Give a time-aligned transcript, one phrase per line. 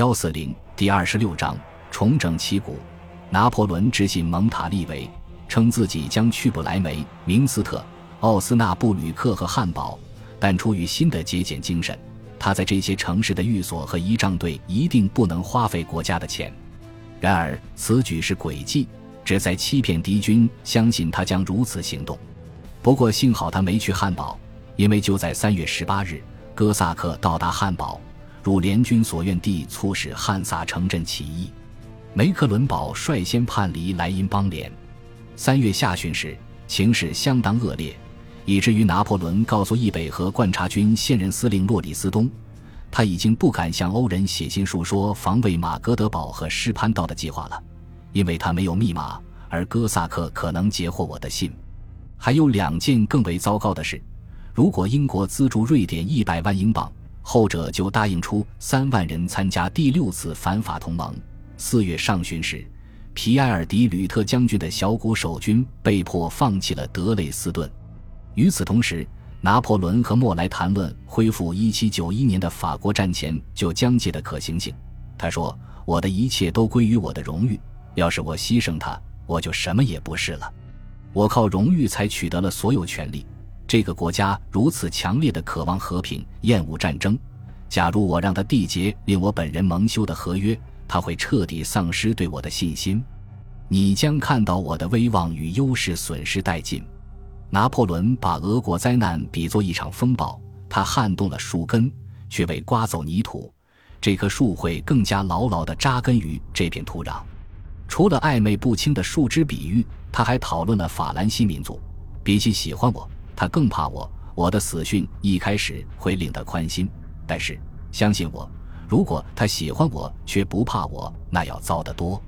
[0.00, 1.54] 幺四零第二十六章
[1.90, 2.78] 重整旗鼓。
[3.28, 5.06] 拿破仑致信蒙塔利维，
[5.46, 7.84] 称自己将去不来梅、明斯特、
[8.20, 9.98] 奥斯纳布吕克和汉堡，
[10.38, 11.98] 但出于新的节俭精神，
[12.38, 16.50] 他在这些城市的寓所和仪仗队一定不能花费国家的钱。
[17.20, 18.88] 然而此举是诡计，
[19.22, 22.18] 旨在欺骗敌军，相信他将如此行动。
[22.80, 24.40] 不过幸好他没去汉堡，
[24.76, 26.22] 因为就在三月十八日，
[26.54, 28.00] 哥萨克到达汉堡，
[28.42, 31.50] 如联军所愿地促使汉萨城镇起义。
[32.12, 34.70] 梅克伦堡率先叛离莱茵邦联。
[35.36, 36.36] 三月下旬时，
[36.66, 37.96] 情势相当恶劣，
[38.44, 42.28] 以至于拿破仑告诉易北河观察军现任司令洛里斯东，
[42.90, 47.62] 他已经不敢向欧人写信述说防卫马格德堡和施潘道的计划了，
[48.12, 51.52] 因为他没有密码，而哥萨克可能截获我的信。
[52.16, 54.02] 还有两件更为糟糕的事：
[54.52, 56.92] 如果英国资助瑞典一百万英镑，
[57.22, 61.14] 后者就答应出三万人参加第六次反法同盟。
[61.56, 62.66] 四月上旬时，
[63.14, 67.70] 皮埃尔·迪吕特将军的小股守军被迫放弃了德累斯顿。
[68.34, 69.06] 与此同时，
[69.40, 74.74] 拿破仑和莫莱谈论恢复1791年的法国战前就疆界的可行性。
[75.18, 77.60] 他说：“我的一切都归于我的荣誉，
[77.94, 80.52] 要是我牺牲它，我就什么也不是了。
[81.12, 83.26] 我靠荣誉才取得了所有权利。
[83.70, 87.16] 这个国家如此强烈的渴望和平，厌恶战争。
[87.68, 93.00] 假如我让他缔结令我本人蒙羞的合约。”他会彻底丧失对我的信心，
[93.68, 96.82] 你将看到我的威望与优势损失殆尽。
[97.48, 101.88] 拿破仑把俄国灾难比作一场风暴，他撼动了树根，
[102.28, 103.54] 却未刮走泥土。
[104.00, 107.22] 这棵树会更加牢牢地扎根于这片土壤。
[107.86, 111.78] 除了暧昧不清的树枝比喻，他还讨论了法兰西民族。
[112.24, 113.08] 比起喜欢我，
[113.40, 114.06] 他更怕我。
[114.34, 116.86] 我的死讯一开始会令他宽心，
[117.26, 117.58] 但是
[117.90, 118.46] 相信我。
[118.86, 122.22] 如果他喜欢我却不怕我，那要糟得多。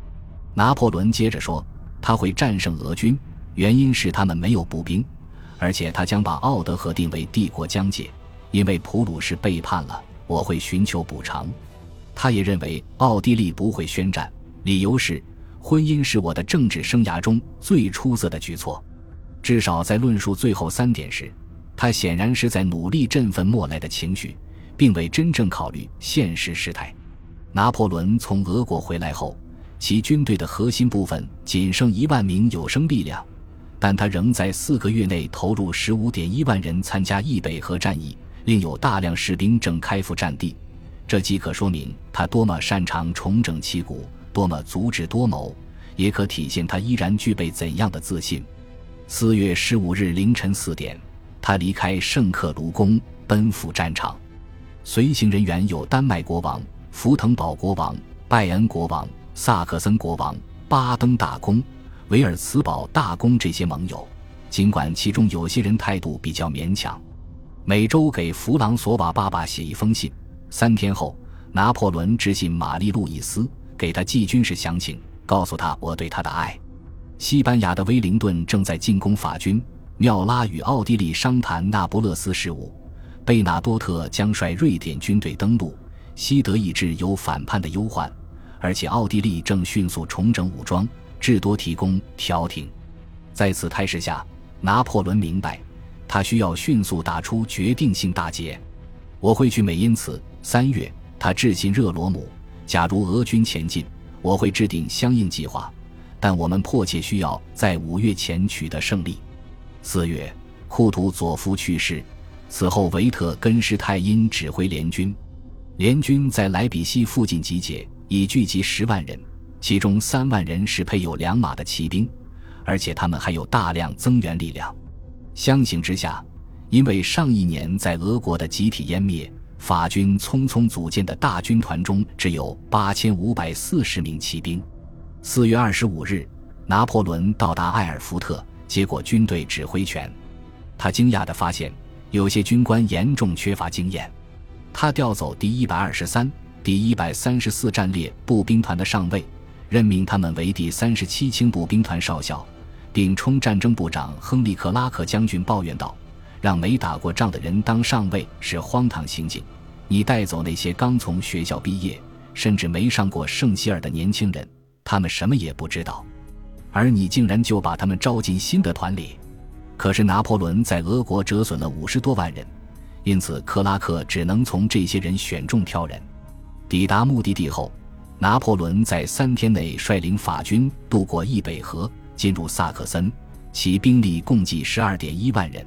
[0.55, 1.63] 拿破仑接着说
[2.01, 3.19] ：“他会战胜俄军，
[3.57, 5.05] 原因是他们没有步兵，
[5.59, 8.09] 而且他将把奥德河定为帝国疆界，
[8.51, 10.03] 因为普鲁士背叛了。
[10.27, 11.47] 我会寻求补偿。”
[12.17, 15.23] 他也认为奥地利不会宣战，理由是
[15.61, 18.83] 婚姻是我的政治生涯中最出色的举措。
[19.43, 21.33] 至少在论述最后三点时，
[21.77, 24.37] 他显然是在努力振奋莫莱的情绪。
[24.77, 26.93] 并未真正考虑现实事态。
[27.53, 29.37] 拿破仑从俄国回来后，
[29.79, 33.25] 其军队的核心部分仅剩一万名有生力量，
[33.79, 40.57] 但他仍在四个月内投入十五点一万人参加易北河战役，另有大量士兵正开赴战地。
[41.07, 45.55] 这即可说明他多么擅长重整旗鼓，多么足智多谋，
[45.95, 48.43] 也可体现他依然具备怎样的自信。
[49.15, 50.99] 四月十五日凌晨四点，
[51.43, 54.19] 他离开圣克卢宫，奔赴战场。
[54.85, 57.95] 随行人员有丹麦国王、福腾堡国王、
[58.27, 60.35] 拜恩国王、萨克森国王、
[60.67, 61.63] 巴登大公、
[62.09, 64.09] 维尔茨堡大公这些盟友。
[64.49, 66.99] 尽管其中有些人态度比较勉强，
[67.67, 70.11] 每周给弗朗索瓦爸爸写一封信。
[70.49, 71.15] 三天后，
[71.53, 73.47] 拿破仑致信玛丽路易斯，
[73.77, 76.59] 给他寄军事详情，告诉他我对他的爱。
[77.23, 79.63] 西班牙的威灵顿正在进攻法军，
[79.97, 82.75] 缪拉与奥地利商谈那不勒斯事务。
[83.25, 85.73] 贝纳多特将率瑞典军队登陆，
[86.17, 88.13] 西德意志有反叛的忧患，
[88.59, 90.87] 而且奥地利正迅速重整武装，
[91.21, 92.69] 至多提供调停。
[93.33, 94.27] 在此态势下，
[94.61, 95.61] 拿破仑明白，
[96.09, 98.61] 他需要迅速打出决定性大捷。
[99.21, 100.21] 我会去美因茨。
[100.43, 102.27] 三月，他致信热罗姆：
[102.67, 103.87] 假如俄军前进，
[104.23, 105.73] 我会制定相应计划，
[106.23, 109.19] 但我们迫切需要在五月前取得胜利。
[109.83, 110.33] 四月，
[110.69, 112.01] 库图佐夫去世。
[112.49, 115.13] 此后，维特根施泰因指挥联军，
[115.79, 119.19] 联军在莱比锡附近集结，已聚集十万人，
[119.61, 122.09] 其中三万人是配有良马的骑兵，
[122.65, 124.73] 而且他们还有大量增援力量。
[125.35, 126.25] 相形之下，
[126.71, 129.29] 因为上一年在俄国的集体湮灭，
[129.59, 134.63] 法军匆匆组建的大军团中只有八千五百四十名骑兵。
[135.25, 136.29] 四月二十五日，
[136.67, 140.13] 拿破仑到达埃尔福特，接过军队指挥权。
[140.77, 141.73] 他惊讶地发现。
[142.11, 144.13] 有些军官严重缺乏经验，
[144.71, 146.31] 他调走第一百二十三、
[146.63, 149.25] 第一百三十四战列步兵团的上尉，
[149.71, 152.47] 任命他们为第三十七轻步兵团少校，
[152.93, 155.97] 并冲战争部长亨利克拉克将军抱怨道
[156.43, 159.43] ：“让没打过仗的人当上尉是荒唐行径。
[159.89, 161.99] 你带走那些刚从学校毕业，
[162.35, 164.47] 甚至没上过圣希尔的年轻人，
[164.93, 166.05] 他们什么也不知道，
[166.71, 169.19] 而你竟然就把他们招进新的团里。”
[169.79, 172.47] 可是拿破仑在俄国折损了五十多万人，
[173.03, 175.99] 因此克拉克只能从这些人选中挑人。
[176.69, 177.73] 抵达目的地后，
[178.19, 183.11] 拿破仑在三天内率领法军渡过易北河，进入萨克森，
[183.51, 185.65] 其兵力共计十二点一万人。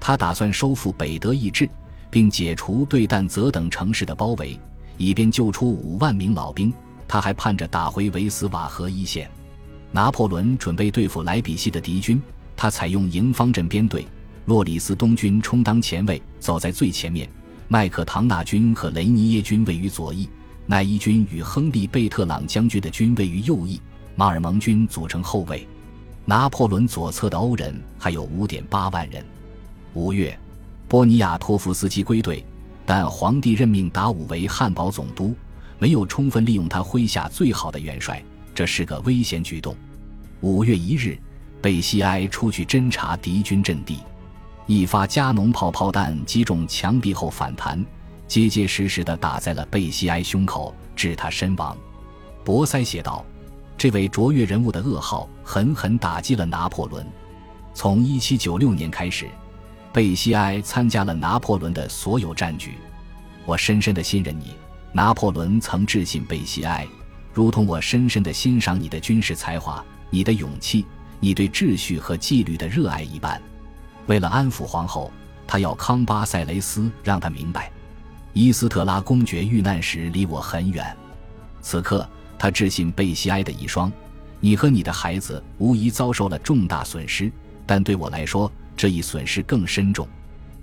[0.00, 1.70] 他打算收复北德意志，
[2.10, 4.58] 并解除对但泽等城市的包围，
[4.96, 6.74] 以便救出五万名老兵。
[7.08, 9.28] 他还盼着打回维斯瓦河一线。
[9.90, 12.22] 拿破仑准备对付莱比锡的敌军，
[12.54, 14.06] 他采用营方阵编队，
[14.44, 17.26] 洛里斯东军充当前卫，走在最前面；
[17.68, 20.28] 麦克唐纳军和雷尼耶军位于左翼，
[20.66, 23.80] 奈伊军与亨利贝特朗将军的军位于右翼，
[24.14, 25.66] 马尔蒙军组成后卫。
[26.26, 29.24] 拿破仑左侧的欧人还有五点八万人。
[29.94, 30.38] 五月，
[30.86, 32.44] 波尼亚托夫斯基归队，
[32.84, 35.34] 但皇帝任命达武为汉堡总督，
[35.78, 38.22] 没有充分利用他麾下最好的元帅。
[38.54, 39.76] 这是个危险举动。
[40.40, 41.16] 五月一日，
[41.60, 43.98] 贝西埃出去侦察敌军阵地，
[44.66, 47.84] 一发加农炮炮弹击中墙壁后反弹，
[48.26, 51.76] 结结实实地打在了贝西埃胸口，致他身亡。
[52.44, 53.24] 博塞写道
[53.78, 57.06] ：“这位卓越人物的噩耗狠狠打击了拿破仑。
[57.74, 59.28] 从1796年开始，
[59.92, 62.74] 贝西埃参加了拿破仑的所有战局。
[63.44, 64.54] 我深深地信任你。”
[64.92, 66.86] 拿破仑曾致信贝西埃。
[67.32, 70.84] 如同我深深的欣赏你的军事才华、你的勇气、
[71.20, 73.40] 你对秩序和纪律的热爱一般，
[74.06, 75.12] 为了安抚皇后，
[75.46, 77.70] 他要康巴塞雷斯让他明白，
[78.32, 80.96] 伊斯特拉公爵遇难时离我很远。
[81.60, 82.08] 此刻，
[82.38, 83.92] 他致信贝西埃的遗孀
[84.40, 87.30] ：“你和你的孩子无疑遭受了重大损失，
[87.66, 90.08] 但对我来说，这一损失更深重。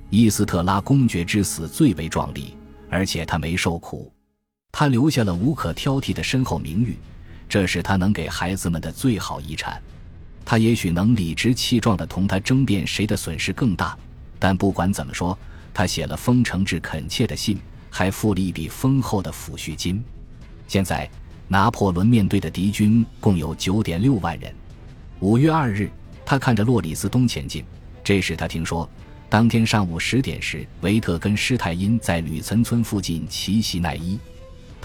[0.10, 2.58] 伊斯特拉公爵之死最为壮丽，
[2.90, 4.12] 而且他没受苦。”
[4.78, 6.98] 他留下了无可挑剔的深厚名誉，
[7.48, 9.82] 这是他能给孩子们的最好遗产。
[10.44, 13.98] 他也许能理直气壮地同他争辩谁的损失更大，
[14.38, 15.38] 但不管怎么说，
[15.74, 17.58] 他写了封诚挚恳切的信，
[17.90, 20.04] 还付了一笔丰厚的抚恤金。
[20.68, 21.10] 现在，
[21.48, 24.54] 拿破仑面对的敌军共有九点六万人。
[25.22, 25.90] 五月二日，
[26.26, 27.64] 他看着洛里斯东前进，
[28.04, 28.90] 这时他听说，
[29.30, 34.20] 当天上午十点时，维特根施泰因在吕岑村附近奇袭奈伊。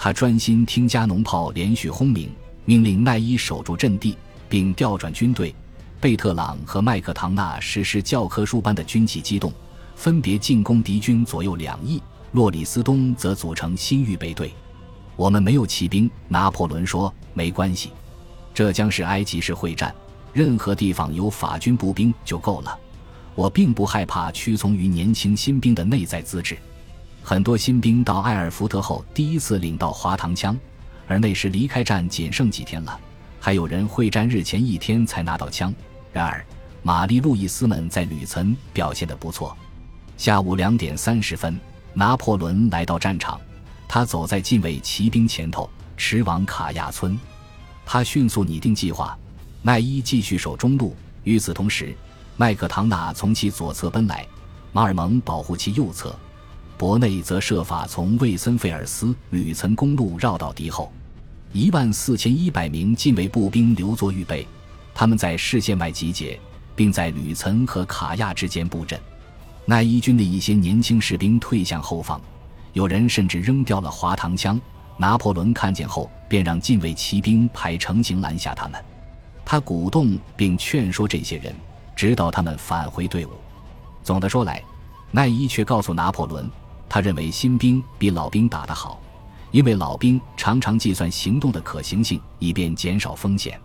[0.03, 2.27] 他专心听加农炮连续轰鸣，
[2.65, 4.17] 命令奈伊守住阵地，
[4.49, 5.53] 并调转军队。
[5.99, 9.53] 贝特朗和麦克唐纳实施教科书般的军旗机动，
[9.95, 12.01] 分别进攻敌军左右两翼。
[12.31, 14.51] 洛里斯东则组成新预备队。
[15.15, 17.91] 我们没有骑兵，拿破仑说：“没关系，
[18.55, 19.93] 这将是埃及式会战，
[20.33, 22.75] 任何地方有法军步兵就够了。
[23.35, 26.57] 我并不害怕屈从于年轻新兵的内在资质。”
[27.23, 30.57] 很多新兵到埃尔福特后，第一次领到滑膛枪，
[31.07, 32.99] 而那时离开战仅剩几天了。
[33.39, 35.73] 还有人会战日前一天才拿到枪。
[36.11, 36.45] 然而，
[36.83, 39.55] 玛丽路易斯们在吕岑表现得不错。
[40.17, 41.59] 下午两点三十分，
[41.93, 43.39] 拿破仑来到战场，
[43.87, 47.17] 他走在近卫骑兵前头，驰往卡亚村。
[47.85, 49.17] 他迅速拟定计划，
[49.61, 51.95] 奈伊继续守中路，与此同时，
[52.35, 54.25] 麦克唐纳从其左侧奔来，
[54.71, 56.15] 马尔蒙保护其右侧。
[56.81, 60.91] 国内则设法从魏森费尔斯吕岑公路绕到敌后，
[61.53, 64.47] 一万四千一百名近卫步兵留作预备，
[64.91, 66.39] 他们在视线外集结，
[66.75, 68.99] 并在吕岑和卡亚之间布阵。
[69.63, 72.19] 奈伊军的一些年轻士兵退向后方，
[72.73, 74.59] 有人甚至扔掉了滑膛枪。
[74.97, 78.83] 拿破仑看见后，便让近卫骑兵排成形拦下他们。
[79.45, 81.53] 他鼓动并劝说这些人，
[81.95, 83.29] 直到他们返回队伍。
[84.01, 84.63] 总的说来，
[85.11, 86.49] 奈伊却告诉拿破仑。
[86.93, 89.01] 他认为新兵比老兵打得好，
[89.51, 93.57] 因为老兵常常计算行动的可行性，以便减少风险。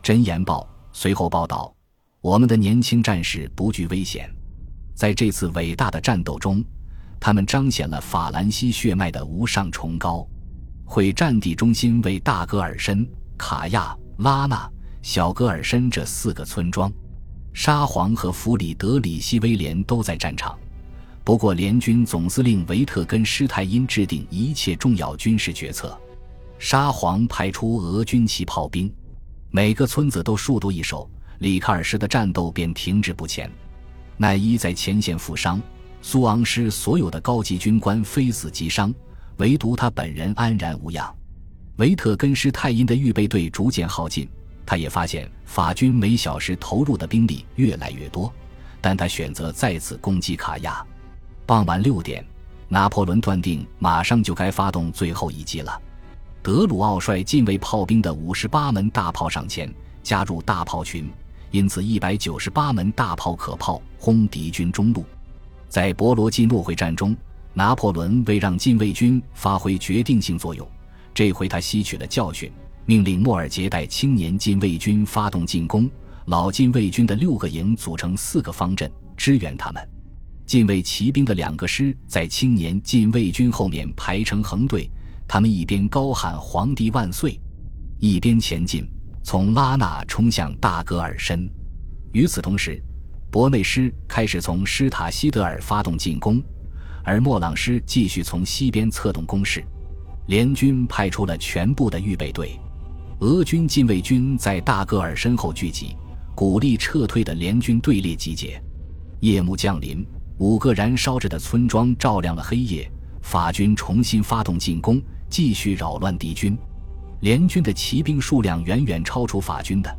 [0.00, 1.74] 真言报随后报道，
[2.20, 4.32] 我们的年轻战士不惧危险，
[4.94, 6.64] 在这次伟大的战斗中，
[7.18, 10.24] 他们彰显了法兰西血脉的无上崇高。
[10.84, 13.04] 会战地中心为大戈尔申、
[13.36, 14.70] 卡亚、拉纳、
[15.02, 16.88] 小戈尔申这四个村庄，
[17.52, 20.56] 沙皇和弗里德里希威廉都在战场。
[21.22, 25.96] 不过，联军总司令维特根施泰因制定一切重要军事决策。
[26.58, 28.92] 沙皇派出俄军骑炮兵，
[29.50, 31.08] 每个村子都数度易手，
[31.38, 33.50] 里卡尔什的战斗便停滞不前。
[34.16, 35.60] 奈伊在前线负伤，
[36.02, 38.92] 苏昂师所有的高级军官非死即伤，
[39.36, 41.14] 唯独他本人安然无恙。
[41.76, 44.28] 维特根施泰因的预备队逐渐耗尽，
[44.66, 48.32] 他也发现法军每小时投入的兵力越来越多，
[48.80, 50.84] 但他选择再次攻击卡亚。
[51.50, 52.24] 傍晚六点，
[52.68, 55.82] 拿破仑断定马上就该发动最后一击了。
[56.44, 59.68] 德鲁奥率近卫炮兵的五十八门大炮上前，
[60.00, 61.10] 加入大炮群，
[61.50, 65.04] 因此一百九十八门大炮可炮轰敌军中路。
[65.68, 67.16] 在博罗基诺会战中，
[67.52, 70.64] 拿破仑为让禁卫军发挥决定性作用，
[71.12, 72.48] 这回他吸取了教训，
[72.86, 75.90] 命令莫尔杰带青年禁卫军发动进攻。
[76.26, 79.84] 老禁卫军的六个营组成四个方阵支援他们。
[80.50, 84.90] 禁卫骑兵的两个师在青年禁卫军后面排成横队，
[85.28, 87.40] 他们一边高喊“皇帝万岁”，
[88.00, 88.84] 一边前进，
[89.22, 91.48] 从拉纳冲向大格尔申。
[92.10, 92.82] 与此同时，
[93.30, 96.42] 博内师开始从施塔西德尔发动进攻，
[97.04, 99.64] 而莫朗师继续从西边策动攻势。
[100.26, 102.58] 联军派出了全部的预备队，
[103.20, 105.94] 俄军禁卫军在大格尔身后聚集，
[106.34, 108.60] 鼓励撤退的联军队列集结。
[109.20, 110.04] 夜幕降临，
[110.40, 112.90] 五个燃烧着的村庄照亮了黑夜。
[113.20, 116.56] 法军重新发动进攻，继续扰乱敌军。
[117.20, 119.94] 联军的骑兵数量远远超出法军的。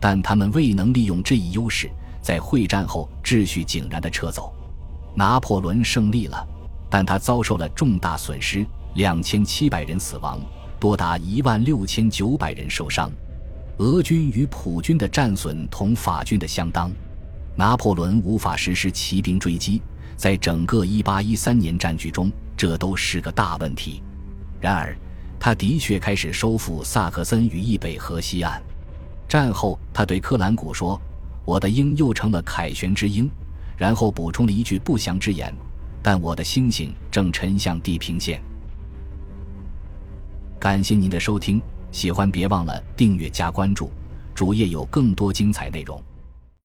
[0.00, 1.90] 但他们未能利用这一优势，
[2.22, 4.50] 在会战后秩序井然地撤走。
[5.14, 6.48] 拿破仑胜利了，
[6.88, 10.40] 但他遭受了重大损失，两千七百人死亡，
[10.80, 13.12] 多达一万六千九百人受伤。
[13.76, 16.90] 俄军与普军的战损同法军的相当。
[17.54, 19.82] 拿破仑无法实施骑兵追击，
[20.16, 24.02] 在整个一八一三年战局中，这都是个大问题。
[24.60, 24.96] 然而，
[25.38, 28.62] 他的确开始收复萨克森与易北河西岸。
[29.28, 31.00] 战后，他对克兰古说
[31.44, 33.28] ：“我的鹰又成了凯旋之鹰。”
[33.76, 35.52] 然后补充了一句不祥之言
[36.02, 38.40] ：“但我的星星正沉向地平线。”
[40.60, 43.90] 感谢您的收听，喜欢别忘了订阅加关注，
[44.34, 46.00] 主页有更多精彩内容。